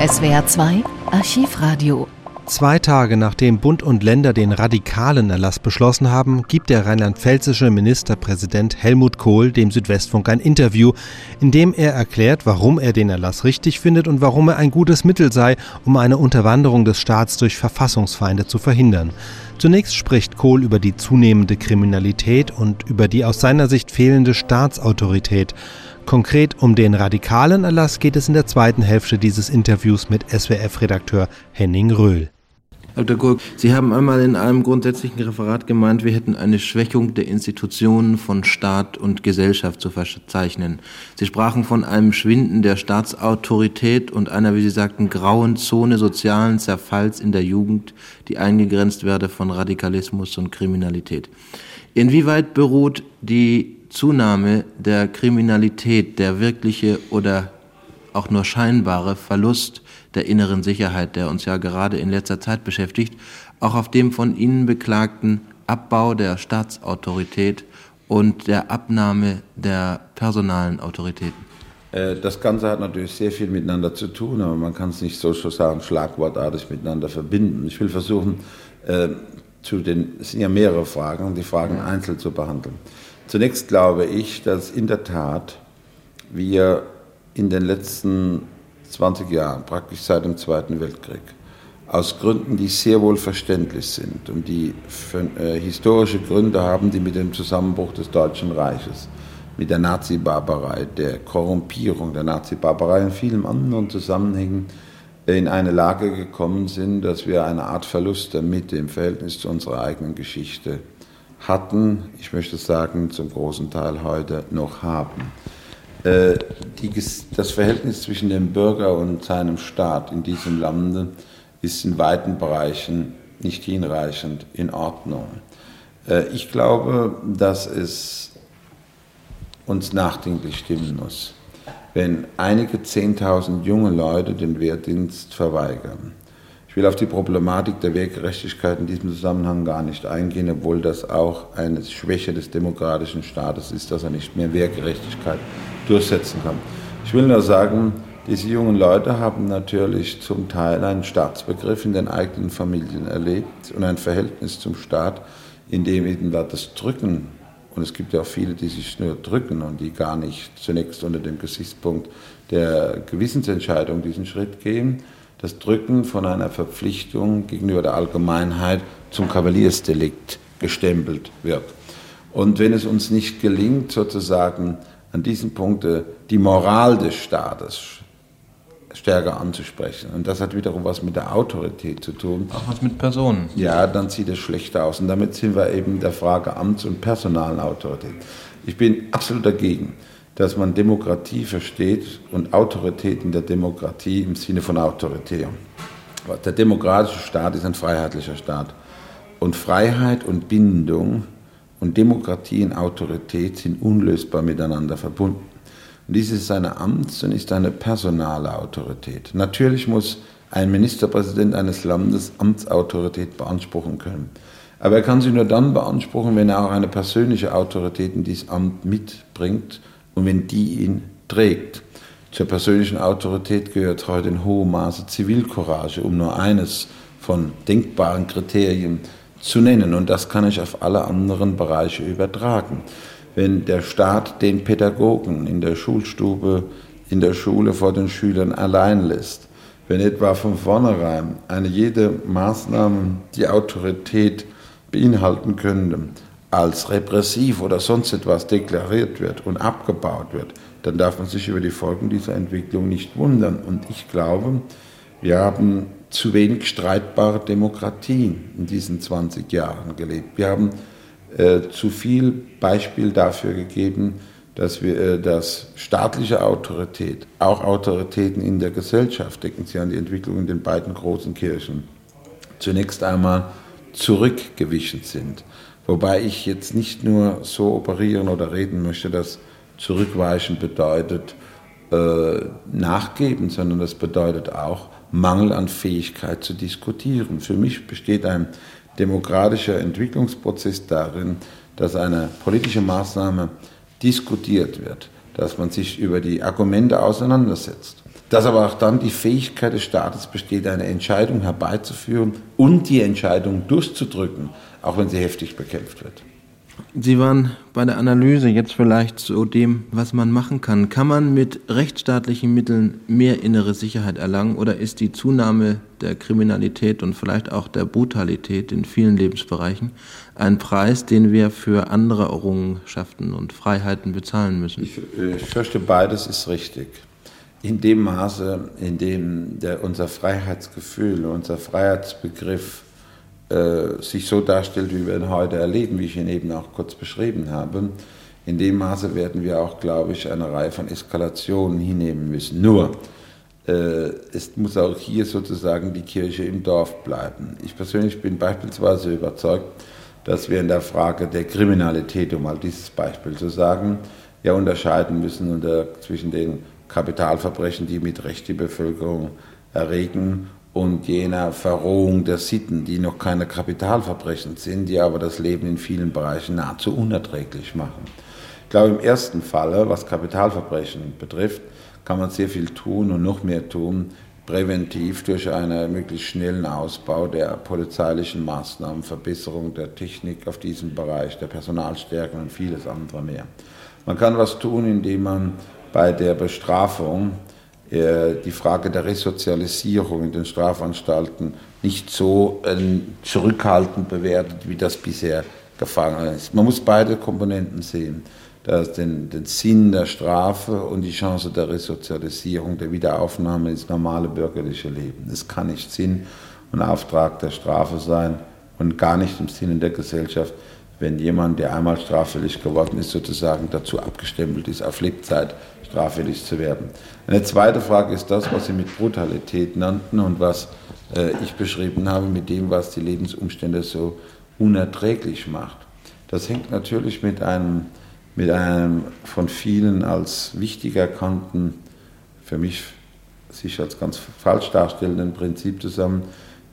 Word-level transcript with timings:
SWR 0.00 0.46
2 0.46 0.82
Archivradio 1.10 2.08
Zwei 2.46 2.78
Tage 2.78 3.18
nachdem 3.18 3.58
Bund 3.58 3.82
und 3.82 4.02
Länder 4.02 4.32
den 4.32 4.50
radikalen 4.50 5.28
Erlass 5.28 5.58
beschlossen 5.58 6.10
haben, 6.10 6.44
gibt 6.48 6.70
der 6.70 6.86
rheinland-pfälzische 6.86 7.70
Ministerpräsident 7.70 8.82
Helmut 8.82 9.18
Kohl 9.18 9.52
dem 9.52 9.70
Südwestfunk 9.70 10.30
ein 10.30 10.40
Interview, 10.40 10.92
in 11.40 11.50
dem 11.50 11.74
er 11.74 11.92
erklärt, 11.92 12.46
warum 12.46 12.78
er 12.78 12.94
den 12.94 13.10
Erlass 13.10 13.44
richtig 13.44 13.78
findet 13.78 14.08
und 14.08 14.22
warum 14.22 14.48
er 14.48 14.56
ein 14.56 14.70
gutes 14.70 15.04
Mittel 15.04 15.32
sei, 15.32 15.56
um 15.84 15.98
eine 15.98 16.16
Unterwanderung 16.16 16.86
des 16.86 16.98
Staats 16.98 17.36
durch 17.36 17.58
Verfassungsfeinde 17.58 18.46
zu 18.46 18.56
verhindern. 18.56 19.10
Zunächst 19.58 19.94
spricht 19.94 20.38
Kohl 20.38 20.64
über 20.64 20.78
die 20.78 20.96
zunehmende 20.96 21.58
Kriminalität 21.58 22.50
und 22.50 22.88
über 22.88 23.06
die 23.06 23.26
aus 23.26 23.40
seiner 23.40 23.68
Sicht 23.68 23.90
fehlende 23.90 24.32
Staatsautorität. 24.32 25.54
Konkret 26.06 26.60
um 26.60 26.74
den 26.74 26.94
radikalen 26.94 27.64
Erlass 27.64 27.98
geht 27.98 28.16
es 28.16 28.28
in 28.28 28.34
der 28.34 28.46
zweiten 28.46 28.82
Hälfte 28.82 29.18
dieses 29.18 29.48
Interviews 29.48 30.10
mit 30.10 30.28
SWF-Redakteur 30.30 31.28
Henning 31.52 31.90
Röhl. 31.90 32.30
Dr. 32.96 33.16
Gurk, 33.16 33.40
Sie 33.56 33.72
haben 33.72 33.92
einmal 33.92 34.20
in 34.20 34.34
einem 34.34 34.62
grundsätzlichen 34.62 35.22
Referat 35.22 35.66
gemeint, 35.66 36.04
wir 36.04 36.12
hätten 36.12 36.34
eine 36.34 36.58
Schwächung 36.58 37.14
der 37.14 37.28
Institutionen 37.28 38.18
von 38.18 38.42
Staat 38.42 38.98
und 38.98 39.22
Gesellschaft 39.22 39.80
zu 39.80 39.90
verzeichnen. 39.90 40.80
Sie 41.14 41.24
sprachen 41.24 41.64
von 41.64 41.84
einem 41.84 42.12
Schwinden 42.12 42.62
der 42.62 42.76
Staatsautorität 42.76 44.10
und 44.10 44.28
einer, 44.28 44.54
wie 44.54 44.62
Sie 44.62 44.70
sagten, 44.70 45.08
grauen 45.08 45.56
Zone 45.56 45.98
sozialen 45.98 46.58
Zerfalls 46.58 47.20
in 47.20 47.32
der 47.32 47.44
Jugend, 47.44 47.94
die 48.28 48.38
eingegrenzt 48.38 49.04
werde 49.04 49.28
von 49.28 49.50
Radikalismus 49.50 50.36
und 50.36 50.50
Kriminalität. 50.50 51.30
Inwieweit 51.94 52.54
beruht 52.54 53.04
die 53.22 53.79
Zunahme 53.90 54.64
der 54.78 55.08
Kriminalität, 55.08 56.18
der 56.18 56.40
wirkliche 56.40 56.98
oder 57.10 57.50
auch 58.12 58.30
nur 58.30 58.44
scheinbare 58.44 59.16
Verlust 59.16 59.82
der 60.14 60.26
inneren 60.26 60.62
Sicherheit, 60.62 61.16
der 61.16 61.28
uns 61.28 61.44
ja 61.44 61.58
gerade 61.58 61.98
in 61.98 62.10
letzter 62.10 62.40
Zeit 62.40 62.64
beschäftigt, 62.64 63.14
auch 63.60 63.74
auf 63.74 63.90
dem 63.90 64.12
von 64.12 64.36
Ihnen 64.36 64.66
beklagten 64.66 65.42
Abbau 65.66 66.14
der 66.14 66.38
Staatsautorität 66.38 67.64
und 68.08 68.48
der 68.48 68.70
Abnahme 68.70 69.42
der 69.54 70.00
personalen 70.14 70.80
Autoritäten? 70.80 71.50
Äh, 71.92 72.16
das 72.16 72.40
Ganze 72.40 72.68
hat 72.68 72.80
natürlich 72.80 73.12
sehr 73.12 73.30
viel 73.30 73.46
miteinander 73.46 73.94
zu 73.94 74.08
tun, 74.08 74.40
aber 74.40 74.56
man 74.56 74.74
kann 74.74 74.90
es 74.90 75.02
nicht 75.02 75.18
so 75.18 75.32
sagen, 75.32 75.80
schlagwortartig 75.80 76.70
miteinander 76.70 77.08
verbinden. 77.08 77.66
Ich 77.66 77.78
will 77.80 77.88
versuchen, 77.88 78.40
äh, 78.86 79.08
zu 79.62 79.78
den, 79.78 80.14
es 80.20 80.32
sind 80.32 80.40
ja 80.40 80.48
mehrere 80.48 80.86
Fragen, 80.86 81.34
die 81.34 81.42
Fragen 81.42 81.80
einzeln 81.80 82.18
zu 82.18 82.30
behandeln. 82.30 82.76
Zunächst 83.30 83.68
glaube 83.68 84.06
ich, 84.06 84.42
dass 84.42 84.72
in 84.72 84.88
der 84.88 85.04
Tat 85.04 85.56
wir 86.30 86.82
in 87.34 87.48
den 87.48 87.62
letzten 87.62 88.42
20 88.88 89.30
Jahren, 89.30 89.64
praktisch 89.64 90.00
seit 90.00 90.24
dem 90.24 90.36
Zweiten 90.36 90.80
Weltkrieg, 90.80 91.20
aus 91.86 92.18
Gründen, 92.18 92.56
die 92.56 92.66
sehr 92.66 93.00
wohl 93.00 93.16
verständlich 93.16 93.86
sind 93.86 94.28
und 94.30 94.48
die 94.48 94.74
äh, 95.38 95.60
historische 95.60 96.18
Gründe 96.18 96.60
haben, 96.60 96.90
die 96.90 96.98
mit 96.98 97.14
dem 97.14 97.32
Zusammenbruch 97.32 97.92
des 97.92 98.10
Deutschen 98.10 98.50
Reiches, 98.50 99.08
mit 99.56 99.70
der 99.70 99.78
Nazi-Barbarei, 99.78 100.88
der 100.96 101.20
Korrumpierung 101.20 102.12
der 102.12 102.24
Nazi-Barbarei 102.24 103.04
und 103.04 103.12
vielen 103.12 103.46
anderen 103.46 103.88
Zusammenhängen 103.90 104.66
in 105.26 105.46
eine 105.46 105.70
Lage 105.70 106.10
gekommen 106.10 106.66
sind, 106.66 107.02
dass 107.02 107.28
wir 107.28 107.44
eine 107.44 107.62
Art 107.62 107.84
Verlust 107.84 108.34
der 108.34 108.42
Mitte 108.42 108.76
im 108.76 108.88
Verhältnis 108.88 109.38
zu 109.38 109.48
unserer 109.48 109.82
eigenen 109.82 110.16
Geschichte 110.16 110.80
hatten, 111.40 112.10
ich 112.18 112.32
möchte 112.32 112.56
sagen, 112.56 113.10
zum 113.10 113.30
großen 113.30 113.70
Teil 113.70 114.02
heute 114.02 114.44
noch 114.50 114.82
haben. 114.82 115.32
Äh, 116.04 116.38
die, 116.80 116.90
das 117.36 117.50
Verhältnis 117.50 118.02
zwischen 118.02 118.30
dem 118.30 118.52
Bürger 118.52 118.96
und 118.96 119.24
seinem 119.24 119.58
Staat 119.58 120.12
in 120.12 120.22
diesem 120.22 120.60
Lande 120.60 121.08
ist 121.62 121.84
in 121.84 121.98
weiten 121.98 122.38
Bereichen 122.38 123.14
nicht 123.40 123.64
hinreichend 123.64 124.46
in 124.52 124.70
Ordnung. 124.70 125.26
Äh, 126.08 126.28
ich 126.28 126.50
glaube, 126.50 127.16
dass 127.24 127.66
es 127.66 128.32
uns 129.66 129.92
nachdenklich 129.92 130.58
stimmen 130.58 130.96
muss, 130.96 131.34
wenn 131.94 132.26
einige 132.36 132.82
Zehntausend 132.82 133.66
junge 133.66 133.90
Leute 133.90 134.34
den 134.34 134.58
Wehrdienst 134.58 135.34
verweigern. 135.34 136.12
Ich 136.70 136.76
will 136.76 136.86
auf 136.86 136.94
die 136.94 137.06
Problematik 137.06 137.80
der 137.80 137.94
Wehrgerechtigkeit 137.94 138.78
in 138.78 138.86
diesem 138.86 139.10
Zusammenhang 139.10 139.64
gar 139.64 139.82
nicht 139.82 140.06
eingehen, 140.06 140.48
obwohl 140.48 140.80
das 140.80 141.10
auch 141.10 141.56
eine 141.56 141.82
Schwäche 141.82 142.32
des 142.32 142.48
demokratischen 142.48 143.24
Staates 143.24 143.72
ist, 143.72 143.90
dass 143.90 144.04
er 144.04 144.10
nicht 144.10 144.36
mehr 144.36 144.52
Wehrgerechtigkeit 144.52 145.40
durchsetzen 145.88 146.40
kann. 146.44 146.54
Ich 147.04 147.12
will 147.12 147.26
nur 147.26 147.42
sagen, 147.42 147.94
diese 148.28 148.46
jungen 148.46 148.76
Leute 148.76 149.18
haben 149.18 149.46
natürlich 149.46 150.22
zum 150.22 150.48
Teil 150.48 150.84
einen 150.84 151.02
Staatsbegriff 151.02 151.84
in 151.84 151.92
den 151.92 152.06
eigenen 152.06 152.50
Familien 152.50 153.08
erlebt 153.08 153.72
und 153.74 153.82
ein 153.82 153.96
Verhältnis 153.96 154.60
zum 154.60 154.76
Staat, 154.76 155.22
in 155.70 155.82
dem 155.82 156.06
eben 156.06 156.30
das 156.30 156.74
Drücken, 156.74 157.26
und 157.74 157.82
es 157.82 157.94
gibt 157.94 158.12
ja 158.12 158.20
auch 158.20 158.26
viele, 158.26 158.54
die 158.54 158.68
sich 158.68 159.00
nur 159.00 159.16
drücken 159.16 159.62
und 159.62 159.80
die 159.80 159.90
gar 159.90 160.14
nicht 160.14 160.52
zunächst 160.56 161.02
unter 161.02 161.18
dem 161.18 161.40
Gesichtspunkt 161.40 162.08
der 162.52 163.02
Gewissensentscheidung 163.10 164.02
diesen 164.02 164.24
Schritt 164.24 164.60
gehen, 164.60 165.02
das 165.40 165.58
Drücken 165.58 166.04
von 166.04 166.26
einer 166.26 166.50
Verpflichtung 166.50 167.46
gegenüber 167.46 167.82
der 167.82 167.94
Allgemeinheit 167.94 168.80
zum 169.10 169.28
Kavaliersdelikt 169.28 170.38
gestempelt 170.58 171.30
wird. 171.42 171.64
Und 172.32 172.58
wenn 172.58 172.72
es 172.72 172.84
uns 172.84 173.10
nicht 173.10 173.40
gelingt, 173.40 173.90
sozusagen 173.90 174.78
an 175.12 175.22
diesem 175.22 175.52
Punkt 175.52 175.86
die 176.28 176.38
Moral 176.38 176.98
des 176.98 177.14
Staates 177.14 178.00
stärker 178.92 179.40
anzusprechen. 179.40 180.10
Und 180.14 180.26
das 180.26 180.40
hat 180.40 180.54
wiederum 180.54 180.84
was 180.84 181.02
mit 181.02 181.16
der 181.16 181.34
Autorität 181.34 182.04
zu 182.04 182.12
tun. 182.12 182.48
Auch 182.52 182.68
was 182.68 182.82
mit 182.82 182.98
Personen. 182.98 183.48
Ja, 183.56 183.86
dann 183.86 184.10
sieht 184.10 184.28
es 184.28 184.38
schlechter 184.38 184.84
aus. 184.84 185.00
Und 185.00 185.08
damit 185.08 185.34
sind 185.34 185.54
wir 185.54 185.72
eben 185.72 186.00
der 186.00 186.12
Frage 186.12 186.56
Amts- 186.56 186.84
und 186.84 187.00
Personalautorität. 187.00 188.14
Ich 188.66 188.76
bin 188.76 189.08
absolut 189.12 189.46
dagegen, 189.46 189.94
man 190.56 190.72
Demokratie 190.72 191.44
versteht 191.44 192.18
und 192.32 192.54
Autorität 192.54 193.24
in 193.24 193.30
der 193.30 193.42
Demokratie 193.42 194.22
im 194.22 194.34
Sinne 194.36 194.62
von 194.62 194.78
autoritär. 194.78 195.50
Der 196.42 196.52
demokratische 196.52 197.18
Staat 197.18 197.56
ist 197.56 197.66
ein 197.66 197.74
freiheitlicher 197.74 198.36
Staat. 198.36 198.74
Und 199.38 199.54
Freiheit 199.54 200.24
und 200.24 200.48
Bindung 200.48 201.24
und 201.78 201.98
Demokratie 201.98 202.64
und 202.64 202.72
Autorität 202.72 203.58
sind 203.58 203.82
unlösbar 203.82 204.40
miteinander 204.40 204.96
verbunden. 204.96 205.44
Und 206.08 206.16
dies 206.16 206.30
ist 206.30 206.50
eine 206.50 206.78
Amts- 206.78 207.22
und 207.22 207.32
ist 207.32 207.52
eine 207.52 207.70
personale 207.70 208.58
Autorität. 208.58 209.32
Natürlich 209.34 209.88
muss 209.88 210.22
ein 210.50 210.70
Ministerpräsident 210.70 211.54
eines 211.54 211.84
Landes 211.84 212.32
Amtsautorität 212.38 213.36
beanspruchen 213.36 213.98
können. 213.98 214.30
Aber 214.78 214.96
er 214.96 215.02
kann 215.02 215.20
sie 215.20 215.32
nur 215.32 215.44
dann 215.44 215.74
beanspruchen, 215.74 216.34
wenn 216.34 216.48
er 216.48 216.64
auch 216.64 216.70
eine 216.70 216.88
persönliche 216.88 217.54
Autorität 217.54 218.14
in 218.14 218.24
dieses 218.24 218.48
Amt 218.48 218.86
mitbringt 218.86 219.82
und 220.14 220.26
wenn 220.26 220.46
die 220.46 220.82
ihn 220.82 221.02
trägt. 221.28 221.82
Zur 222.32 222.46
persönlichen 222.46 222.98
Autorität 222.98 223.74
gehört 223.74 224.06
heute 224.06 224.28
in 224.28 224.44
hohem 224.44 224.70
Maße 224.70 225.06
Zivilcourage, 225.06 226.02
um 226.02 226.16
nur 226.16 226.38
eines 226.38 226.88
von 227.18 227.52
denkbaren 227.66 228.26
Kriterien 228.26 229.00
zu 229.40 229.60
nennen. 229.60 229.94
Und 229.94 230.10
das 230.10 230.28
kann 230.28 230.46
ich 230.46 230.60
auf 230.60 230.82
alle 230.82 231.04
anderen 231.04 231.56
Bereiche 231.56 232.04
übertragen. 232.04 232.82
Wenn 233.34 233.64
der 233.64 233.82
Staat 233.82 234.42
den 234.42 234.64
Pädagogen 234.64 235.46
in 235.46 235.60
der 235.60 235.74
Schulstube, 235.74 236.64
in 237.08 237.20
der 237.20 237.34
Schule 237.34 237.72
vor 237.72 237.92
den 237.92 238.08
Schülern 238.08 238.52
allein 238.52 239.06
lässt, 239.06 239.48
wenn 239.88 240.00
etwa 240.00 240.34
von 240.34 240.56
vornherein 240.56 241.38
eine 241.48 241.66
jede 241.66 242.14
Maßnahme 242.24 243.16
die 243.34 243.48
Autorität 243.48 244.46
beinhalten 244.92 245.56
könnte, 245.56 245.98
als 246.50 246.90
repressiv 246.90 247.62
oder 247.62 247.78
sonst 247.78 248.12
etwas 248.12 248.46
deklariert 248.46 249.20
wird 249.20 249.46
und 249.46 249.56
abgebaut 249.56 250.32
wird, 250.32 250.54
dann 250.82 250.98
darf 250.98 251.18
man 251.18 251.28
sich 251.28 251.48
über 251.48 251.60
die 251.60 251.70
Folgen 251.70 252.08
dieser 252.08 252.34
Entwicklung 252.34 252.88
nicht 252.88 253.16
wundern. 253.16 253.60
Und 253.60 253.88
ich 253.88 254.10
glaube, 254.10 254.62
wir 255.22 255.38
haben 255.38 255.86
zu 256.10 256.32
wenig 256.32 256.68
streitbare 256.68 257.44
Demokratie 257.44 258.34
in 258.56 258.66
diesen 258.66 259.00
20 259.00 259.52
Jahren 259.52 259.94
gelebt. 259.94 260.36
Wir 260.36 260.48
haben 260.48 260.70
äh, 261.36 261.68
zu 261.70 261.90
viel 261.90 262.32
Beispiel 262.58 263.12
dafür 263.12 263.52
gegeben, 263.52 264.14
dass 264.56 264.82
wir, 264.82 265.00
äh, 265.00 265.20
dass 265.20 265.68
staatliche 265.76 266.42
Autorität, 266.42 267.28
auch 267.38 267.62
Autoritäten 267.62 268.42
in 268.42 268.58
der 268.58 268.70
Gesellschaft, 268.70 269.44
denken 269.44 269.66
Sie 269.66 269.78
an 269.78 269.90
die 269.90 269.96
Entwicklung 269.96 270.38
in 270.38 270.46
den 270.48 270.62
beiden 270.62 270.94
großen 270.94 271.34
Kirchen, 271.34 271.84
zunächst 272.58 273.04
einmal 273.04 273.52
zurückgewichen 273.92 275.02
sind. 275.04 275.44
Wobei 275.90 276.20
ich 276.20 276.46
jetzt 276.46 276.72
nicht 276.72 277.02
nur 277.02 277.40
so 277.42 277.74
operieren 277.74 278.28
oder 278.28 278.52
reden 278.52 278.80
möchte, 278.80 279.10
dass 279.10 279.40
zurückweichen 279.76 280.56
bedeutet 280.56 281.34
äh, 281.90 282.44
nachgeben, 282.70 283.50
sondern 283.50 283.80
das 283.80 283.96
bedeutet 283.96 284.52
auch 284.52 284.88
Mangel 285.10 285.52
an 285.52 285.66
Fähigkeit 285.66 286.44
zu 286.44 286.54
diskutieren. 286.54 287.40
Für 287.40 287.54
mich 287.54 287.88
besteht 287.88 288.24
ein 288.24 288.46
demokratischer 289.00 289.80
Entwicklungsprozess 289.80 290.86
darin, 290.86 291.38
dass 291.74 291.96
eine 291.96 292.28
politische 292.44 292.82
Maßnahme 292.82 293.48
diskutiert 294.00 294.84
wird, 294.84 295.10
dass 295.34 295.58
man 295.58 295.70
sich 295.70 295.98
über 295.98 296.20
die 296.20 296.40
Argumente 296.40 297.02
auseinandersetzt. 297.02 297.96
dass 298.28 298.46
aber 298.46 298.64
auch 298.64 298.74
dann 298.74 299.00
die 299.00 299.10
Fähigkeit 299.10 299.72
des 299.72 299.82
Staates 299.82 300.28
besteht, 300.28 300.64
eine 300.68 300.84
Entscheidung 300.84 301.40
herbeizuführen 301.40 302.34
und 302.56 302.88
die 302.88 303.02
Entscheidung 303.02 303.66
durchzudrücken, 303.66 304.50
auch 304.82 304.98
wenn 304.98 305.08
sie 305.08 305.18
heftig 305.18 305.56
bekämpft 305.56 306.02
wird. 306.02 306.22
Sie 306.94 307.18
waren 307.18 307.56
bei 307.72 307.84
der 307.84 307.98
Analyse 307.98 308.48
jetzt 308.48 308.72
vielleicht 308.72 309.18
zu 309.18 309.44
dem, 309.44 309.84
was 309.90 310.12
man 310.12 310.30
machen 310.30 310.60
kann. 310.60 310.88
Kann 310.88 311.06
man 311.06 311.34
mit 311.34 311.60
rechtsstaatlichen 311.68 312.52
Mitteln 312.52 313.00
mehr 313.06 313.42
innere 313.42 313.74
Sicherheit 313.74 314.18
erlangen 314.18 314.56
oder 314.56 314.76
ist 314.76 315.00
die 315.00 315.12
Zunahme 315.12 315.80
der 316.00 316.14
Kriminalität 316.14 317.02
und 317.02 317.14
vielleicht 317.14 317.52
auch 317.52 317.68
der 317.68 317.84
Brutalität 317.84 318.72
in 318.72 318.84
vielen 318.84 319.16
Lebensbereichen 319.16 319.92
ein 320.34 320.58
Preis, 320.58 321.06
den 321.06 321.32
wir 321.32 321.50
für 321.50 321.90
andere 321.90 322.24
Errungenschaften 322.24 323.34
und 323.34 323.52
Freiheiten 323.52 324.12
bezahlen 324.12 324.60
müssen? 324.60 324.82
Ich, 324.82 324.98
äh, 325.18 325.36
ich 325.36 325.44
fürchte, 325.44 325.78
beides 325.78 326.26
ist 326.26 326.48
richtig. 326.48 326.88
In 327.62 327.80
dem 327.80 328.00
Maße, 328.00 328.70
in 328.80 328.96
dem 328.96 329.58
der, 329.60 329.84
unser 329.84 330.08
Freiheitsgefühl, 330.08 331.26
unser 331.26 331.58
Freiheitsbegriff 331.58 332.82
äh, 333.50 334.00
sich 334.00 334.26
so 334.26 334.40
darstellt, 334.40 334.94
wie 334.94 335.06
wir 335.06 335.16
ihn 335.16 335.28
heute 335.28 335.56
erleben, 335.56 335.98
wie 335.98 336.06
ich 336.06 336.16
ihn 336.16 336.28
eben 336.28 336.52
auch 336.52 336.72
kurz 336.72 336.94
beschrieben 336.94 337.50
habe, 337.50 337.90
in 338.46 338.58
dem 338.58 338.78
Maße 338.78 339.14
werden 339.14 339.42
wir 339.42 339.60
auch, 339.60 339.80
glaube 339.80 340.12
ich, 340.12 340.30
eine 340.30 340.50
Reihe 340.50 340.72
von 340.72 340.88
Eskalationen 340.88 341.78
hinnehmen 341.78 342.30
müssen. 342.30 342.60
Nur, 342.60 342.92
äh, 343.66 344.10
es 344.32 344.56
muss 344.56 344.76
auch 344.76 344.96
hier 344.98 345.24
sozusagen 345.24 345.92
die 345.92 346.02
Kirche 346.02 346.44
im 346.44 346.62
Dorf 346.62 347.04
bleiben. 347.04 347.56
Ich 347.62 347.76
persönlich 347.76 348.20
bin 348.22 348.38
beispielsweise 348.38 349.12
überzeugt, 349.12 349.66
dass 350.24 350.48
wir 350.48 350.60
in 350.60 350.68
der 350.68 350.80
Frage 350.80 351.26
der 351.26 351.44
Kriminalität, 351.44 352.32
um 352.34 352.44
mal 352.44 352.58
dieses 352.58 352.90
Beispiel 352.90 353.36
zu 353.36 353.48
sagen, 353.48 353.98
ja 354.42 354.52
unterscheiden 354.52 355.20
müssen 355.20 355.52
unter, 355.52 356.00
zwischen 356.00 356.30
den 356.30 356.62
Kapitalverbrechen, 356.88 357.86
die 357.86 357.98
mit 357.98 358.24
Recht 358.24 358.48
die 358.48 358.54
Bevölkerung 358.54 359.30
erregen, 359.72 360.48
und 360.72 361.08
jener 361.08 361.52
Verrohung 361.52 362.24
der 362.24 362.38
Sitten, 362.38 362.84
die 362.84 362.98
noch 362.98 363.18
keine 363.18 363.46
Kapitalverbrechen 363.46 364.56
sind, 364.56 364.86
die 364.86 365.00
aber 365.00 365.18
das 365.18 365.38
Leben 365.38 365.66
in 365.66 365.78
vielen 365.78 366.12
Bereichen 366.12 366.54
nahezu 366.56 366.96
unerträglich 366.96 367.74
machen. 367.74 368.04
Ich 368.64 368.70
glaube, 368.70 368.90
im 368.90 369.00
ersten 369.00 369.42
Falle, 369.42 369.88
was 369.88 370.06
Kapitalverbrechen 370.06 371.14
betrifft, 371.18 371.62
kann 372.04 372.20
man 372.20 372.30
sehr 372.30 372.48
viel 372.48 372.66
tun 372.66 373.10
und 373.10 373.22
noch 373.22 373.42
mehr 373.42 373.68
tun, 373.68 374.10
präventiv 374.46 375.24
durch 375.24 375.52
einen 375.52 375.92
möglichst 375.92 376.26
schnellen 376.26 376.66
Ausbau 376.66 377.26
der 377.26 377.56
polizeilichen 377.56 378.44
Maßnahmen, 378.44 379.02
Verbesserung 379.02 379.74
der 379.74 379.94
Technik 379.94 380.46
auf 380.46 380.58
diesem 380.58 380.94
Bereich, 380.94 381.38
der 381.38 381.46
Personalstärke 381.46 382.36
und 382.36 382.50
vieles 382.50 382.86
andere 382.86 383.22
mehr. 383.22 383.46
Man 384.06 384.16
kann 384.16 384.38
was 384.38 384.58
tun, 384.58 384.86
indem 384.86 385.24
man 385.24 385.52
bei 385.92 386.12
der 386.12 386.34
Bestrafung 386.34 387.32
die 387.90 388.52
Frage 388.52 388.88
der 388.88 389.04
Resozialisierung 389.04 390.22
in 390.24 390.32
den 390.32 390.44
Strafanstalten 390.44 391.54
nicht 391.82 392.08
so 392.08 392.62
äh, 392.64 392.76
zurückhaltend 393.22 394.08
bewertet, 394.08 394.68
wie 394.68 394.76
das 394.76 394.96
bisher 394.96 395.44
gefangen 395.78 396.34
ist. 396.34 396.54
Man 396.54 396.66
muss 396.66 396.78
beide 396.78 397.16
Komponenten 397.16 397.82
sehen. 397.82 398.22
Den, 398.96 399.30
den 399.30 399.46
Sinn 399.46 399.90
der 399.90 400.04
Strafe 400.04 400.82
und 400.82 401.00
die 401.00 401.10
Chance 401.10 401.50
der 401.50 401.68
Resozialisierung, 401.70 402.76
der 402.76 402.92
Wiederaufnahme 402.92 403.70
ins 403.70 403.88
normale 403.88 404.28
bürgerliche 404.28 404.90
Leben. 404.90 405.28
Es 405.32 405.48
kann 405.48 405.68
nicht 405.68 405.90
Sinn 405.90 406.26
und 406.70 406.82
Auftrag 406.82 407.38
der 407.38 407.50
Strafe 407.50 407.98
sein 407.98 408.38
und 408.78 408.98
gar 408.98 409.16
nicht 409.16 409.40
im 409.40 409.48
Sinne 409.48 409.76
der 409.76 409.90
Gesellschaft, 409.90 410.52
wenn 411.00 411.18
jemand, 411.18 411.58
der 411.58 411.74
einmal 411.74 411.96
straffällig 411.96 412.62
geworden 412.62 412.98
ist, 412.98 413.10
sozusagen 413.10 413.68
dazu 413.70 413.98
abgestempelt 413.98 414.68
ist, 414.68 414.82
auf 414.82 415.00
Lebzeit 415.00 415.54
straffällig 415.90 416.44
zu 416.44 416.58
werden. 416.58 416.90
Eine 417.26 417.42
zweite 417.42 417.80
Frage 417.80 418.14
ist 418.14 418.30
das, 418.30 418.50
was 418.52 418.66
Sie 418.66 418.72
mit 418.72 418.96
Brutalität 418.96 419.76
nannten 419.76 420.20
und 420.20 420.40
was 420.40 420.68
äh, 421.14 421.32
ich 421.42 421.54
beschrieben 421.54 422.08
habe 422.08 422.26
mit 422.26 422.48
dem, 422.48 422.70
was 422.70 422.90
die 422.92 423.00
Lebensumstände 423.00 423.82
so 423.82 424.18
unerträglich 424.58 425.48
macht. 425.48 425.78
Das 426.28 426.48
hängt 426.48 426.70
natürlich 426.70 427.22
mit 427.22 427.42
einem, 427.42 427.86
mit 428.36 428.50
einem 428.50 429.04
von 429.24 429.48
vielen 429.48 430.04
als 430.04 430.52
wichtig 430.60 430.96
erkannten, 430.96 431.74
für 432.44 432.56
mich 432.56 432.84
sich 433.50 433.80
als 433.80 433.98
ganz 433.98 434.16
falsch 434.16 434.70
darstellenden 434.70 435.32
Prinzip 435.32 435.82
zusammen, 435.82 436.22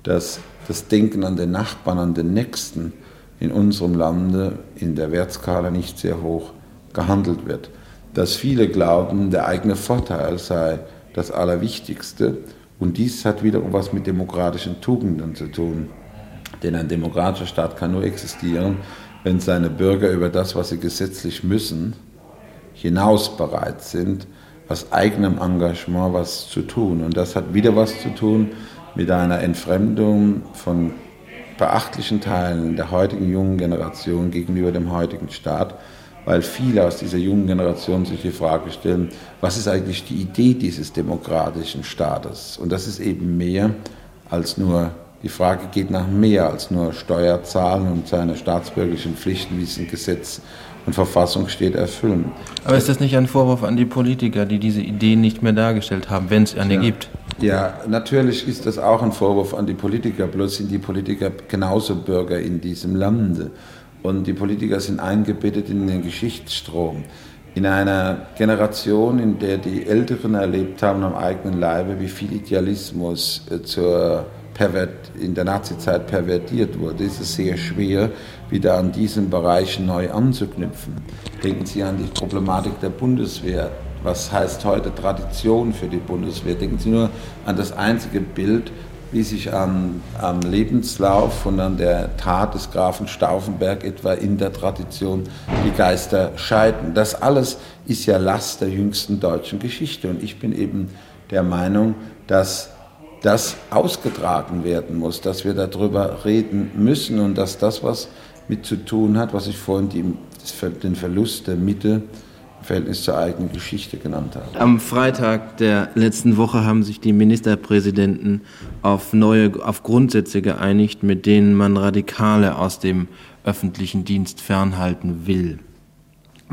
dass 0.03 0.39
das 0.67 0.87
Denken 0.87 1.23
an 1.23 1.35
den 1.35 1.51
Nachbarn, 1.51 1.97
an 1.97 2.13
den 2.13 2.33
Nächsten 2.33 2.93
in 3.39 3.51
unserem 3.51 3.95
Lande 3.95 4.59
in 4.75 4.95
der 4.95 5.11
Wertskala 5.11 5.71
nicht 5.71 5.97
sehr 5.97 6.21
hoch 6.21 6.51
gehandelt 6.93 7.47
wird 7.47 7.69
dass 8.17 8.35
viele 8.35 8.67
glauben, 8.67 9.29
der 9.29 9.47
eigene 9.47 9.75
Vorteil 9.75 10.39
sei 10.39 10.79
das 11.13 11.29
Allerwichtigste. 11.29 12.39
Und 12.79 12.97
dies 12.97 13.23
hat 13.25 13.43
wiederum 13.43 13.73
was 13.73 13.93
mit 13.93 14.07
demokratischen 14.07 14.81
Tugenden 14.81 15.35
zu 15.35 15.45
tun. 15.51 15.91
Denn 16.63 16.73
ein 16.73 16.87
demokratischer 16.87 17.45
Staat 17.45 17.77
kann 17.77 17.91
nur 17.91 18.03
existieren, 18.03 18.77
wenn 19.23 19.39
seine 19.39 19.69
Bürger 19.69 20.09
über 20.09 20.29
das, 20.29 20.55
was 20.55 20.69
sie 20.69 20.79
gesetzlich 20.79 21.43
müssen, 21.43 21.93
hinaus 22.73 23.37
bereit 23.37 23.83
sind, 23.83 24.25
aus 24.67 24.91
eigenem 24.91 25.37
Engagement 25.37 26.15
was 26.15 26.49
zu 26.49 26.63
tun. 26.63 27.03
Und 27.03 27.15
das 27.15 27.35
hat 27.35 27.53
wieder 27.53 27.75
was 27.75 28.01
zu 28.01 28.09
tun 28.15 28.49
mit 28.95 29.11
einer 29.11 29.41
Entfremdung 29.41 30.41
von 30.53 30.91
beachtlichen 31.59 32.19
Teilen 32.19 32.77
der 32.77 32.89
heutigen 32.89 33.31
jungen 33.31 33.59
Generation 33.59 34.31
gegenüber 34.31 34.71
dem 34.71 34.91
heutigen 34.91 35.29
Staat 35.29 35.75
weil 36.27 36.41
viele 36.41 36.83
aus 36.83 36.97
dieser 36.97 37.17
jungen 37.17 37.47
Generation 37.47 38.05
sich 38.05 38.21
die 38.21 38.31
Frage 38.31 38.69
stellen, 38.69 39.07
was 39.39 39.55
ist 39.55 39.69
eigentlich 39.69 40.03
die 40.03 40.15
Idee 40.15 40.55
dieses 40.55 40.91
demokratischen 40.91 41.85
Staates? 41.85 42.57
Und 42.61 42.69
das 42.69 42.85
ist 42.85 42.99
eben 42.99 43.37
mehr 43.37 43.69
als 44.29 44.57
nur, 44.57 44.91
die 45.23 45.29
Frage 45.29 45.69
geht 45.71 45.89
nach 45.89 46.05
mehr 46.05 46.49
als 46.49 46.69
nur 46.69 46.91
Steuerzahlen 46.91 47.89
und 47.89 48.09
seine 48.09 48.35
staatsbürgerlichen 48.35 49.15
Pflichten, 49.15 49.57
wie 49.57 49.63
es 49.63 49.77
in 49.77 49.87
Gesetz 49.87 50.41
und 50.85 50.91
Verfassung 50.91 51.47
steht, 51.47 51.75
erfüllen. 51.75 52.33
Aber 52.65 52.75
ist 52.75 52.89
das 52.89 52.99
nicht 52.99 53.15
ein 53.15 53.27
Vorwurf 53.27 53.63
an 53.63 53.77
die 53.77 53.85
Politiker, 53.85 54.45
die 54.45 54.59
diese 54.59 54.81
Ideen 54.81 55.21
nicht 55.21 55.41
mehr 55.43 55.53
dargestellt 55.53 56.09
haben, 56.09 56.29
wenn 56.29 56.43
es 56.43 56.57
eine 56.57 56.73
ja. 56.73 56.81
gibt? 56.81 57.07
Ja, 57.39 57.79
natürlich 57.87 58.45
ist 58.45 58.65
das 58.65 58.77
auch 58.77 59.01
ein 59.01 59.13
Vorwurf 59.13 59.53
an 59.53 59.65
die 59.65 59.75
Politiker, 59.75 60.27
bloß 60.27 60.57
sind 60.57 60.71
die 60.71 60.77
Politiker 60.77 61.31
genauso 61.47 61.95
Bürger 61.95 62.37
in 62.37 62.59
diesem 62.59 62.97
Lande 62.97 63.51
und 64.07 64.25
die 64.25 64.33
Politiker 64.33 64.79
sind 64.79 64.99
eingebettet 64.99 65.69
in 65.69 65.87
den 65.87 66.01
Geschichtsstrom. 66.01 67.03
In 67.55 67.65
einer 67.65 68.27
Generation, 68.37 69.19
in 69.19 69.39
der 69.39 69.57
die 69.57 69.85
Älteren 69.85 70.35
erlebt 70.35 70.81
haben 70.83 71.03
am 71.03 71.15
eigenen 71.15 71.59
Leibe, 71.59 71.99
wie 71.99 72.07
viel 72.07 72.31
Idealismus 72.31 73.45
äh, 73.49 73.61
zur 73.63 74.27
Pervert, 74.53 75.11
in 75.19 75.33
der 75.33 75.43
Nazizeit 75.43 76.07
pervertiert 76.07 76.79
wurde, 76.79 77.03
ist 77.03 77.19
es 77.19 77.35
sehr 77.35 77.57
schwer, 77.57 78.09
wieder 78.49 78.77
an 78.77 78.91
diesen 78.91 79.29
Bereich 79.29 79.79
neu 79.79 80.09
anzuknüpfen. 80.09 80.93
Denken 81.43 81.65
Sie 81.65 81.83
an 81.83 81.97
die 81.97 82.05
Problematik 82.05 82.79
der 82.79 82.89
Bundeswehr. 82.89 83.71
Was 84.03 84.31
heißt 84.31 84.63
heute 84.65 84.93
Tradition 84.93 85.73
für 85.73 85.87
die 85.87 85.97
Bundeswehr? 85.97 86.55
Denken 86.55 86.79
Sie 86.79 86.89
nur 86.89 87.09
an 87.45 87.55
das 87.55 87.71
einzige 87.71 88.19
Bild, 88.19 88.71
wie 89.11 89.23
sich 89.23 89.53
am, 89.53 90.01
am, 90.21 90.41
Lebenslauf 90.41 91.45
und 91.45 91.59
an 91.59 91.77
der 91.77 92.17
Tat 92.17 92.53
des 92.53 92.71
Grafen 92.71 93.07
Stauffenberg 93.07 93.83
etwa 93.83 94.13
in 94.13 94.37
der 94.37 94.51
Tradition 94.51 95.23
die 95.65 95.71
Geister 95.71 96.31
scheiden. 96.35 96.93
Das 96.93 97.21
alles 97.21 97.57
ist 97.85 98.05
ja 98.05 98.17
Last 98.17 98.61
der 98.61 98.69
jüngsten 98.69 99.19
deutschen 99.19 99.59
Geschichte. 99.59 100.09
Und 100.09 100.21
ich 100.21 100.39
bin 100.39 100.51
eben 100.53 100.89
der 101.31 101.43
Meinung, 101.43 101.95
dass 102.27 102.71
das 103.21 103.55
ausgetragen 103.71 104.63
werden 104.63 104.97
muss, 104.97 105.21
dass 105.21 105.45
wir 105.45 105.53
darüber 105.53 106.25
reden 106.25 106.71
müssen 106.75 107.19
und 107.19 107.37
dass 107.37 107.57
das, 107.57 107.83
was 107.83 108.09
mit 108.47 108.65
zu 108.65 108.75
tun 108.77 109.17
hat, 109.17 109.33
was 109.33 109.47
ich 109.47 109.57
vorhin 109.57 109.89
die, 109.89 110.03
den 110.83 110.95
Verlust 110.95 111.47
der 111.47 111.55
Mitte 111.55 112.03
Verhältnis 112.61 113.03
zur 113.03 113.17
eigenen 113.17 113.51
Geschichte 113.51 113.97
genannt 113.97 114.35
habe. 114.35 114.59
Am 114.59 114.79
Freitag 114.79 115.57
der 115.57 115.89
letzten 115.95 116.37
Woche 116.37 116.65
haben 116.65 116.83
sich 116.83 116.99
die 116.99 117.13
Ministerpräsidenten 117.13 118.41
auf 118.81 119.13
neue, 119.13 119.63
auf 119.63 119.83
Grundsätze 119.83 120.41
geeinigt, 120.41 121.03
mit 121.03 121.25
denen 121.25 121.55
man 121.55 121.77
Radikale 121.77 122.57
aus 122.57 122.79
dem 122.79 123.07
öffentlichen 123.43 124.03
Dienst 124.03 124.41
fernhalten 124.41 125.27
will. 125.27 125.59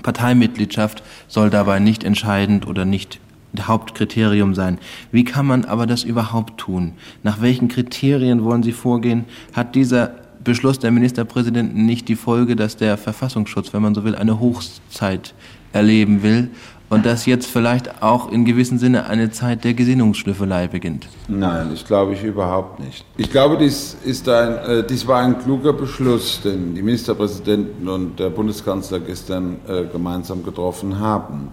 Parteimitgliedschaft 0.02 1.02
soll 1.28 1.50
dabei 1.50 1.78
nicht 1.78 2.04
entscheidend 2.04 2.66
oder 2.66 2.84
nicht 2.84 3.20
Hauptkriterium 3.60 4.54
sein. 4.54 4.78
Wie 5.12 5.24
kann 5.24 5.46
man 5.46 5.64
aber 5.64 5.86
das 5.86 6.04
überhaupt 6.04 6.58
tun? 6.58 6.94
Nach 7.22 7.40
welchen 7.40 7.68
Kriterien 7.68 8.42
wollen 8.44 8.62
Sie 8.62 8.72
vorgehen? 8.72 9.24
Hat 9.52 9.74
dieser 9.74 10.14
Beschluss 10.42 10.78
der 10.78 10.90
Ministerpräsidenten 10.90 11.86
nicht 11.86 12.08
die 12.08 12.16
Folge, 12.16 12.56
dass 12.56 12.76
der 12.76 12.98
Verfassungsschutz, 12.98 13.72
wenn 13.72 13.82
man 13.82 13.94
so 13.94 14.04
will, 14.04 14.14
eine 14.14 14.40
Hochzeit 14.40 15.34
erleben 15.74 16.22
will 16.22 16.50
und 16.90 17.04
dass 17.06 17.26
jetzt 17.26 17.46
vielleicht 17.46 18.02
auch 18.02 18.30
in 18.30 18.44
gewissem 18.44 18.78
Sinne 18.78 19.06
eine 19.06 19.30
Zeit 19.30 19.64
der 19.64 19.74
Gesinnungsschnüffelei 19.74 20.68
beginnt? 20.68 21.08
Nein, 21.28 21.68
das 21.70 21.84
glaube 21.84 22.14
ich 22.14 22.22
überhaupt 22.22 22.78
nicht. 22.80 23.04
Ich 23.16 23.30
glaube, 23.30 23.56
dies, 23.58 23.96
ist 24.04 24.28
ein, 24.28 24.56
äh, 24.58 24.86
dies 24.86 25.06
war 25.06 25.20
ein 25.20 25.38
kluger 25.38 25.72
Beschluss, 25.72 26.40
den 26.42 26.74
die 26.74 26.82
Ministerpräsidenten 26.82 27.88
und 27.88 28.18
der 28.18 28.30
Bundeskanzler 28.30 29.00
gestern 29.00 29.56
äh, 29.66 29.84
gemeinsam 29.84 30.44
getroffen 30.44 30.98
haben. 30.98 31.48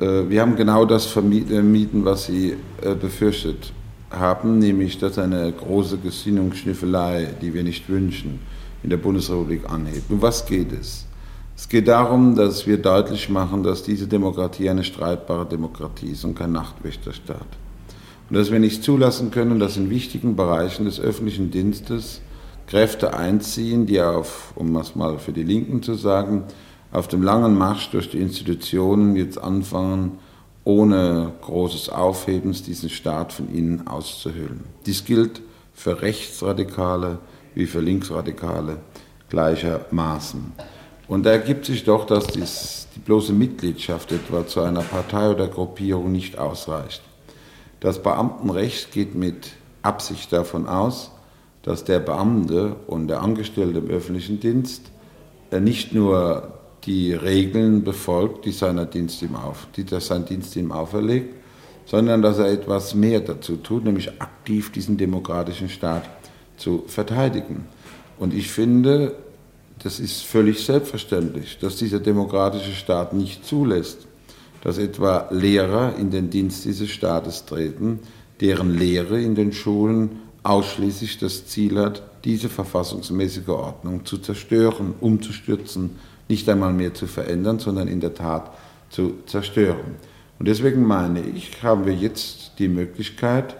Äh, 0.00 0.28
wir 0.28 0.42
haben 0.42 0.56
genau 0.56 0.84
das 0.84 1.06
vermieden, 1.06 2.04
was 2.04 2.26
Sie 2.26 2.56
äh, 2.82 2.94
befürchtet 2.94 3.72
haben, 4.10 4.58
nämlich 4.58 4.98
dass 4.98 5.18
eine 5.18 5.50
große 5.52 5.98
Gesinnungsschnüffelei, 5.98 7.28
die 7.40 7.54
wir 7.54 7.62
nicht 7.62 7.88
wünschen, 7.88 8.40
in 8.82 8.90
der 8.90 8.98
Bundesrepublik 8.98 9.68
anhebt. 9.68 10.10
Um 10.10 10.20
was 10.20 10.44
geht 10.46 10.72
es? 10.72 11.06
Es 11.56 11.70
geht 11.70 11.88
darum, 11.88 12.34
dass 12.34 12.66
wir 12.66 12.76
deutlich 12.76 13.30
machen, 13.30 13.62
dass 13.62 13.82
diese 13.82 14.06
Demokratie 14.06 14.68
eine 14.68 14.84
streitbare 14.84 15.46
Demokratie 15.46 16.08
ist 16.08 16.22
und 16.24 16.34
kein 16.34 16.52
Nachtwächterstaat. 16.52 17.46
Und 18.28 18.36
dass 18.36 18.52
wir 18.52 18.58
nicht 18.58 18.84
zulassen 18.84 19.30
können, 19.30 19.58
dass 19.58 19.78
in 19.78 19.88
wichtigen 19.88 20.36
Bereichen 20.36 20.84
des 20.84 21.00
öffentlichen 21.00 21.50
Dienstes 21.50 22.20
Kräfte 22.66 23.14
einziehen, 23.14 23.86
die 23.86 24.02
auf, 24.02 24.52
um 24.54 24.76
es 24.76 24.96
mal 24.96 25.18
für 25.18 25.32
die 25.32 25.44
Linken 25.44 25.82
zu 25.82 25.94
sagen, 25.94 26.44
auf 26.92 27.08
dem 27.08 27.22
langen 27.22 27.56
Marsch 27.56 27.90
durch 27.90 28.10
die 28.10 28.20
Institutionen 28.20 29.16
jetzt 29.16 29.38
anfangen, 29.38 30.18
ohne 30.64 31.32
großes 31.40 31.88
Aufhebens 31.88 32.64
diesen 32.64 32.90
Staat 32.90 33.32
von 33.32 33.48
innen 33.48 33.86
auszuhöhlen. 33.86 34.64
Dies 34.84 35.04
gilt 35.04 35.40
für 35.72 36.02
Rechtsradikale 36.02 37.18
wie 37.54 37.66
für 37.66 37.80
Linksradikale 37.80 38.78
gleichermaßen. 39.30 40.52
Und 41.08 41.24
da 41.24 41.30
ergibt 41.30 41.64
sich 41.64 41.84
doch, 41.84 42.04
dass 42.04 42.26
dies, 42.26 42.88
die 42.96 43.00
bloße 43.00 43.32
Mitgliedschaft 43.32 44.10
etwa 44.12 44.46
zu 44.46 44.60
einer 44.60 44.82
Partei 44.82 45.30
oder 45.30 45.46
Gruppierung 45.46 46.10
nicht 46.10 46.38
ausreicht. 46.38 47.02
Das 47.80 48.02
Beamtenrecht 48.02 48.90
geht 48.90 49.14
mit 49.14 49.52
Absicht 49.82 50.32
davon 50.32 50.66
aus, 50.66 51.12
dass 51.62 51.84
der 51.84 52.00
Beamte 52.00 52.76
und 52.86 53.08
der 53.08 53.22
Angestellte 53.22 53.78
im 53.78 53.88
öffentlichen 53.88 54.40
Dienst 54.40 54.82
äh, 55.50 55.60
nicht 55.60 55.92
nur 55.92 56.54
die 56.84 57.12
Regeln 57.12 57.82
befolgt, 57.82 58.44
die, 58.44 58.52
seiner 58.52 58.86
Dienst 58.86 59.20
ihm 59.22 59.34
auf, 59.34 59.66
die 59.76 59.84
das 59.84 60.06
sein 60.06 60.24
Dienst 60.24 60.54
ihm 60.56 60.70
auferlegt, 60.70 61.34
sondern 61.84 62.22
dass 62.22 62.38
er 62.38 62.46
etwas 62.46 62.94
mehr 62.94 63.20
dazu 63.20 63.56
tut, 63.56 63.84
nämlich 63.84 64.20
aktiv 64.20 64.70
diesen 64.70 64.96
demokratischen 64.96 65.68
Staat 65.68 66.08
zu 66.56 66.84
verteidigen. 66.86 67.66
Und 68.18 68.32
ich 68.32 68.50
finde, 68.50 69.16
das 69.82 70.00
ist 70.00 70.22
völlig 70.22 70.64
selbstverständlich, 70.64 71.58
dass 71.58 71.76
dieser 71.76 72.00
demokratische 72.00 72.72
Staat 72.72 73.12
nicht 73.12 73.44
zulässt, 73.44 74.06
dass 74.62 74.78
etwa 74.78 75.28
Lehrer 75.30 75.96
in 75.96 76.10
den 76.10 76.30
Dienst 76.30 76.64
dieses 76.64 76.90
Staates 76.90 77.44
treten, 77.44 78.00
deren 78.40 78.76
Lehre 78.76 79.20
in 79.20 79.34
den 79.34 79.52
Schulen 79.52 80.22
ausschließlich 80.42 81.18
das 81.18 81.46
Ziel 81.46 81.78
hat, 81.78 82.02
diese 82.24 82.48
verfassungsmäßige 82.48 83.48
Ordnung 83.48 84.04
zu 84.04 84.18
zerstören, 84.18 84.94
umzustürzen, 85.00 85.90
nicht 86.28 86.48
einmal 86.48 86.72
mehr 86.72 86.94
zu 86.94 87.06
verändern, 87.06 87.58
sondern 87.58 87.88
in 87.88 88.00
der 88.00 88.14
Tat 88.14 88.50
zu 88.90 89.14
zerstören. 89.26 89.96
Und 90.38 90.48
deswegen 90.48 90.84
meine 90.84 91.20
ich, 91.20 91.62
haben 91.62 91.86
wir 91.86 91.94
jetzt 91.94 92.52
die 92.58 92.68
Möglichkeit, 92.68 93.56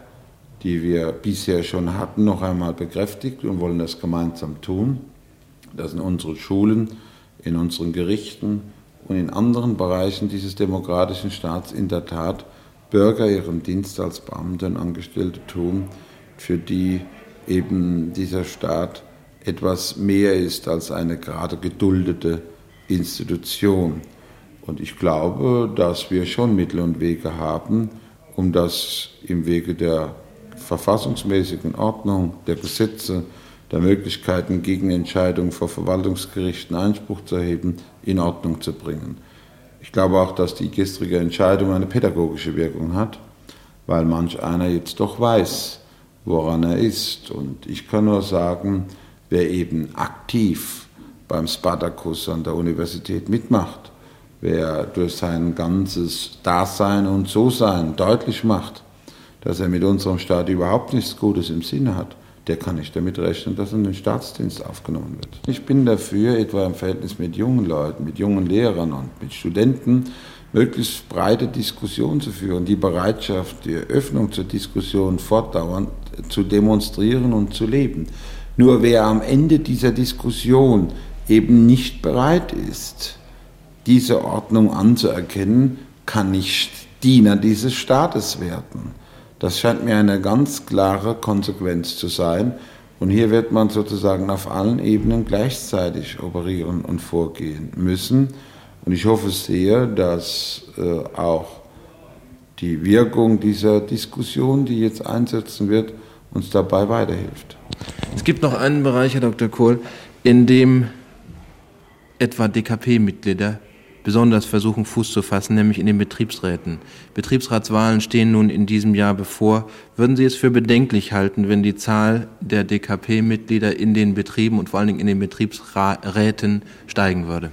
die 0.62 0.82
wir 0.82 1.12
bisher 1.12 1.62
schon 1.62 1.94
hatten, 1.94 2.24
noch 2.24 2.42
einmal 2.42 2.72
bekräftigt 2.72 3.44
und 3.44 3.60
wollen 3.60 3.78
das 3.78 4.00
gemeinsam 4.00 4.60
tun, 4.60 5.00
dass 5.76 5.92
in 5.92 6.00
unseren 6.00 6.36
Schulen, 6.36 6.90
in 7.42 7.56
unseren 7.56 7.92
Gerichten 7.92 8.62
und 9.08 9.16
in 9.16 9.30
anderen 9.30 9.76
Bereichen 9.76 10.28
dieses 10.28 10.54
demokratischen 10.54 11.30
Staats 11.30 11.72
in 11.72 11.88
der 11.88 12.06
Tat 12.06 12.44
Bürger 12.90 13.28
ihren 13.28 13.62
Dienst 13.62 13.98
als 14.00 14.20
Beamte 14.20 14.66
und 14.66 14.76
Angestellte 14.76 15.40
tun, 15.46 15.88
für 16.36 16.56
die 16.56 17.00
eben 17.46 18.12
dieser 18.12 18.44
Staat 18.44 19.02
etwas 19.44 19.96
mehr 19.96 20.34
ist 20.34 20.68
als 20.68 20.90
eine 20.90 21.18
gerade 21.18 21.56
geduldete 21.56 22.42
Institution. 22.88 24.00
Und 24.62 24.80
ich 24.80 24.98
glaube, 24.98 25.70
dass 25.74 26.10
wir 26.10 26.26
schon 26.26 26.56
Mittel 26.56 26.80
und 26.80 27.00
Wege 27.00 27.36
haben, 27.36 27.90
um 28.34 28.52
das 28.52 29.10
im 29.24 29.46
Wege 29.46 29.74
der 29.74 30.14
verfassungsmäßigen 30.56 31.74
Ordnung, 31.76 32.34
der 32.46 32.56
Gesetze, 32.56 33.24
der 33.72 33.80
Möglichkeiten, 33.80 34.62
gegen 34.62 34.90
Entscheidungen 34.90 35.52
vor 35.52 35.68
Verwaltungsgerichten 35.68 36.76
Einspruch 36.76 37.24
zu 37.24 37.36
erheben, 37.36 37.76
in 38.02 38.18
Ordnung 38.18 38.60
zu 38.60 38.72
bringen. 38.72 39.18
Ich 39.80 39.92
glaube 39.92 40.18
auch, 40.18 40.32
dass 40.32 40.54
die 40.54 40.70
gestrige 40.70 41.18
Entscheidung 41.18 41.72
eine 41.72 41.86
pädagogische 41.86 42.56
Wirkung 42.56 42.94
hat, 42.94 43.18
weil 43.86 44.04
manch 44.04 44.42
einer 44.42 44.66
jetzt 44.66 45.00
doch 45.00 45.20
weiß, 45.20 45.80
woran 46.24 46.64
er 46.64 46.78
ist. 46.78 47.30
Und 47.30 47.66
ich 47.66 47.88
kann 47.88 48.04
nur 48.04 48.22
sagen, 48.22 48.86
wer 49.30 49.48
eben 49.50 49.94
aktiv 49.94 50.86
beim 51.28 51.46
Spartacus 51.46 52.28
an 52.28 52.44
der 52.44 52.54
Universität 52.54 53.28
mitmacht, 53.28 53.90
wer 54.40 54.84
durch 54.84 55.16
sein 55.16 55.54
ganzes 55.54 56.38
Dasein 56.42 57.06
und 57.06 57.28
So-Sein 57.28 57.96
deutlich 57.96 58.44
macht, 58.44 58.82
dass 59.40 59.60
er 59.60 59.68
mit 59.68 59.84
unserem 59.84 60.18
Staat 60.18 60.48
überhaupt 60.48 60.92
nichts 60.92 61.16
Gutes 61.16 61.50
im 61.50 61.62
Sinne 61.62 61.96
hat, 61.96 62.16
der 62.46 62.56
kann 62.56 62.76
nicht 62.76 62.94
damit 62.94 63.18
rechnen, 63.18 63.56
dass 63.56 63.72
er 63.72 63.78
in 63.78 63.84
den 63.84 63.94
Staatsdienst 63.94 64.64
aufgenommen 64.64 65.16
wird. 65.18 65.40
Ich 65.48 65.64
bin 65.64 65.84
dafür, 65.84 66.38
etwa 66.38 66.64
im 66.64 66.74
Verhältnis 66.74 67.18
mit 67.18 67.36
jungen 67.36 67.66
Leuten, 67.66 68.04
mit 68.04 68.18
jungen 68.18 68.46
Lehrern 68.46 68.92
und 68.92 69.10
mit 69.20 69.32
Studenten, 69.34 70.04
möglichst 70.52 71.08
breite 71.08 71.48
Diskussionen 71.48 72.20
zu 72.20 72.30
führen, 72.30 72.64
die 72.64 72.76
Bereitschaft, 72.76 73.64
die 73.64 73.74
Öffnung 73.74 74.30
zur 74.30 74.44
Diskussion 74.44 75.18
fortdauernd 75.18 75.88
zu 76.28 76.44
demonstrieren 76.44 77.32
und 77.32 77.52
zu 77.52 77.66
leben. 77.66 78.06
Nur 78.56 78.82
wer 78.82 79.04
am 79.04 79.20
Ende 79.20 79.58
dieser 79.58 79.90
Diskussion 79.90 80.92
eben 81.28 81.66
nicht 81.66 82.00
bereit 82.00 82.52
ist, 82.52 83.18
diese 83.86 84.24
Ordnung 84.24 84.72
anzuerkennen, 84.72 85.78
kann 86.06 86.30
nicht 86.30 86.70
Diener 87.02 87.36
dieses 87.36 87.74
Staates 87.74 88.40
werden. 88.40 88.94
Das 89.38 89.60
scheint 89.60 89.84
mir 89.84 89.96
eine 89.96 90.20
ganz 90.20 90.64
klare 90.64 91.14
Konsequenz 91.14 91.96
zu 91.96 92.08
sein. 92.08 92.54
Und 92.98 93.10
hier 93.10 93.30
wird 93.30 93.52
man 93.52 93.68
sozusagen 93.68 94.30
auf 94.30 94.50
allen 94.50 94.78
Ebenen 94.78 95.26
gleichzeitig 95.26 96.22
operieren 96.22 96.82
und 96.82 97.00
vorgehen 97.00 97.70
müssen. 97.76 98.28
Und 98.84 98.92
ich 98.92 99.04
hoffe 99.04 99.30
sehr, 99.30 99.86
dass 99.86 100.62
äh, 100.78 101.00
auch 101.18 101.60
die 102.60 102.84
Wirkung 102.84 103.38
dieser 103.38 103.80
Diskussion, 103.80 104.64
die 104.64 104.80
jetzt 104.80 105.06
einsetzen 105.06 105.68
wird, 105.68 105.92
uns 106.32 106.48
dabei 106.48 106.88
weiterhilft. 106.88 107.58
Es 108.14 108.24
gibt 108.24 108.42
noch 108.42 108.54
einen 108.54 108.82
Bereich, 108.82 109.12
Herr 109.12 109.20
Dr. 109.20 109.48
Kohl, 109.48 109.80
in 110.22 110.46
dem 110.46 110.86
etwa 112.18 112.48
DKP-Mitglieder 112.48 113.58
besonders 114.06 114.44
versuchen, 114.44 114.84
Fuß 114.84 115.10
zu 115.10 115.20
fassen, 115.20 115.56
nämlich 115.56 115.80
in 115.80 115.86
den 115.86 115.98
Betriebsräten. 115.98 116.78
Betriebsratswahlen 117.14 118.00
stehen 118.00 118.30
nun 118.30 118.50
in 118.50 118.64
diesem 118.64 118.94
Jahr 118.94 119.14
bevor. 119.14 119.68
Würden 119.96 120.14
Sie 120.14 120.24
es 120.24 120.36
für 120.36 120.52
bedenklich 120.52 121.12
halten, 121.12 121.48
wenn 121.48 121.64
die 121.64 121.74
Zahl 121.74 122.28
der 122.40 122.62
DKP-Mitglieder 122.62 123.76
in 123.76 123.94
den 123.94 124.14
Betrieben 124.14 124.60
und 124.60 124.68
vor 124.68 124.78
allen 124.78 124.86
Dingen 124.86 125.00
in 125.00 125.08
den 125.08 125.18
Betriebsräten 125.18 126.62
steigen 126.86 127.26
würde? 127.26 127.50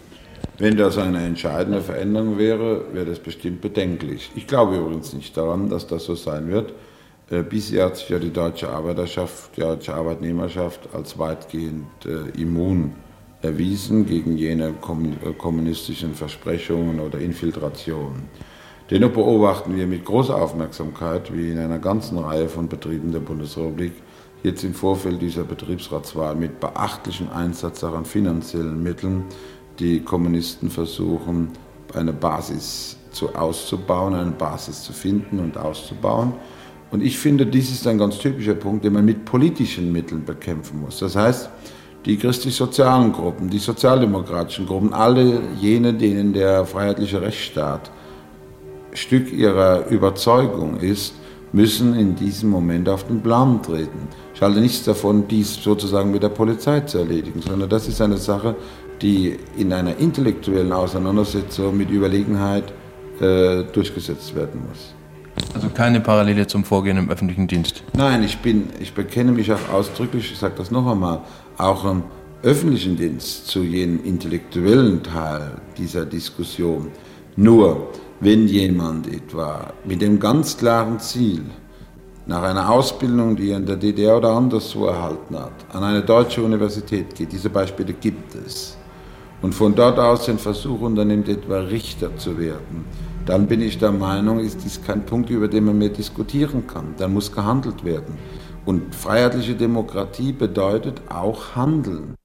Wenn 0.59 0.77
das 0.77 0.99
eine 0.99 1.25
entscheidende 1.25 1.81
Veränderung 1.81 2.37
wäre, 2.37 2.85
wäre 2.93 3.07
das 3.07 3.17
bestimmt 3.17 3.61
bedenklich. 3.61 4.29
Ich 4.35 4.45
glaube 4.45 4.77
übrigens 4.77 5.11
nicht 5.13 5.35
daran, 5.35 5.69
dass 5.69 5.87
das 5.87 6.05
so 6.05 6.13
sein 6.13 6.49
wird. 6.49 6.71
Äh, 7.31 7.41
bisher 7.41 7.85
hat 7.85 7.97
sich 7.97 8.09
ja 8.09 8.19
die 8.19 8.31
deutsche 8.31 8.69
Arbeiterschaft, 8.69 9.57
die 9.57 9.61
deutsche 9.61 9.95
Arbeitnehmerschaft 9.95 10.81
als 10.93 11.17
weitgehend 11.17 11.87
äh, 12.05 12.39
immun 12.39 12.93
erwiesen 13.43 14.05
gegen 14.05 14.37
jene 14.37 14.69
äh, 14.69 15.33
kommunistischen 15.37 16.15
Versprechungen 16.15 16.99
oder 16.99 17.19
Infiltrationen. 17.19 18.23
Dennoch 18.89 19.11
beobachten 19.11 19.75
wir 19.75 19.85
mit 19.85 20.05
großer 20.05 20.35
Aufmerksamkeit, 20.35 21.33
wie 21.33 21.51
in 21.51 21.59
einer 21.59 21.79
ganzen 21.79 22.17
Reihe 22.17 22.49
von 22.49 22.67
Betrieben 22.67 23.11
der 23.11 23.19
Bundesrepublik 23.19 23.93
jetzt 24.43 24.63
im 24.63 24.73
Vorfeld 24.73 25.21
dieser 25.21 25.43
Betriebsratswahl 25.43 26.35
mit 26.35 26.59
beachtlichem 26.59 27.29
Einsatz 27.29 27.83
an 27.83 28.05
finanziellen 28.05 28.81
Mitteln 28.81 29.25
die 29.79 30.01
Kommunisten 30.01 30.69
versuchen, 30.69 31.49
eine 31.93 32.13
Basis 32.13 32.97
zu, 33.11 33.33
auszubauen, 33.35 34.13
eine 34.13 34.31
Basis 34.31 34.83
zu 34.83 34.93
finden 34.93 35.39
und 35.39 35.57
auszubauen. 35.57 36.33
Und 36.91 37.01
ich 37.01 37.17
finde, 37.17 37.45
dies 37.45 37.71
ist 37.71 37.87
ein 37.87 37.97
ganz 37.97 38.19
typischer 38.19 38.53
Punkt, 38.53 38.85
den 38.85 38.93
man 38.93 39.05
mit 39.05 39.25
politischen 39.25 39.91
Mitteln 39.91 40.25
bekämpfen 40.25 40.81
muss. 40.81 40.99
Das 40.99 41.15
heißt, 41.15 41.49
die 42.05 42.17
christlich-sozialen 42.17 43.13
Gruppen, 43.13 43.49
die 43.49 43.59
sozialdemokratischen 43.59 44.65
Gruppen, 44.65 44.93
alle 44.93 45.41
jene, 45.59 45.93
denen 45.93 46.33
der 46.33 46.65
freiheitliche 46.65 47.21
Rechtsstaat 47.21 47.91
Stück 48.93 49.31
ihrer 49.31 49.87
Überzeugung 49.87 50.77
ist, 50.77 51.15
müssen 51.51 51.95
in 51.95 52.15
diesem 52.15 52.49
Moment 52.49 52.89
auf 52.89 53.07
den 53.07 53.21
Plan 53.21 53.61
treten. 53.61 54.07
Ich 54.33 54.41
halte 54.41 54.59
nichts 54.59 54.83
davon, 54.83 55.27
dies 55.27 55.55
sozusagen 55.55 56.11
mit 56.11 56.23
der 56.23 56.29
Polizei 56.29 56.81
zu 56.81 56.99
erledigen, 56.99 57.41
sondern 57.41 57.69
das 57.69 57.87
ist 57.87 58.01
eine 58.01 58.17
Sache, 58.17 58.55
die 59.01 59.37
in 59.57 59.71
einer 59.71 59.97
intellektuellen 59.97 60.71
Auseinandersetzung 60.71 61.77
mit 61.77 61.89
Überlegenheit 61.89 62.73
äh, 63.19 63.63
durchgesetzt 63.71 64.35
werden 64.35 64.61
muss. 64.67 64.93
Also 65.55 65.69
keine 65.69 65.99
Parallele 65.99 66.45
zum 66.47 66.63
Vorgehen 66.63 66.97
im 66.97 67.09
öffentlichen 67.09 67.47
Dienst? 67.47 67.83
Nein, 67.95 68.23
ich, 68.23 68.37
bin, 68.39 68.69
ich 68.79 68.93
bekenne 68.93 69.31
mich 69.31 69.51
auch 69.51 69.69
ausdrücklich, 69.71 70.31
ich 70.31 70.37
sage 70.37 70.53
das 70.57 70.69
noch 70.69 70.85
einmal, 70.85 71.21
auch 71.57 71.85
im 71.85 72.03
öffentlichen 72.43 72.95
Dienst 72.95 73.47
zu 73.47 73.63
jenem 73.63 74.03
intellektuellen 74.03 75.01
Teil 75.03 75.61
dieser 75.77 76.05
Diskussion. 76.05 76.91
Nur, 77.35 77.89
Wenn 78.23 78.47
jemand 78.47 79.13
etwa 79.13 79.73
mit 79.83 80.01
dem 80.01 80.17
ganz 80.17 80.55
klaren 80.55 80.97
Ziel, 80.97 81.41
nach 82.25 82.41
einer 82.41 82.69
Ausbildung, 82.69 83.35
die 83.35 83.49
er 83.49 83.57
in 83.57 83.65
der 83.65 83.75
DDR 83.75 84.15
oder 84.15 84.29
anderswo 84.29 84.85
erhalten 84.85 85.37
hat, 85.37 85.51
an 85.73 85.83
eine 85.83 86.01
deutsche 86.01 86.41
Universität 86.41 87.13
geht, 87.15 87.33
diese 87.33 87.49
Beispiele 87.49 87.91
gibt 87.91 88.33
es, 88.35 88.77
und 89.41 89.53
von 89.53 89.75
dort 89.75 89.99
aus 89.99 90.25
den 90.25 90.37
Versuch 90.37 90.79
unternimmt, 90.79 91.27
etwa 91.27 91.59
Richter 91.59 92.15
zu 92.15 92.37
werden, 92.37 92.85
dann 93.25 93.45
bin 93.45 93.61
ich 93.61 93.77
der 93.77 93.91
Meinung, 93.91 94.39
ist 94.39 94.63
dies 94.63 94.81
kein 94.81 95.05
Punkt, 95.05 95.29
über 95.29 95.49
den 95.49 95.65
man 95.65 95.77
mehr 95.77 95.89
diskutieren 95.89 96.65
kann. 96.65 96.93
Dann 96.97 97.13
muss 97.13 97.29
gehandelt 97.29 97.83
werden. 97.83 98.17
Und 98.65 98.95
freiheitliche 98.95 99.55
Demokratie 99.55 100.31
bedeutet 100.31 101.01
auch 101.09 101.55
Handeln. 101.55 102.15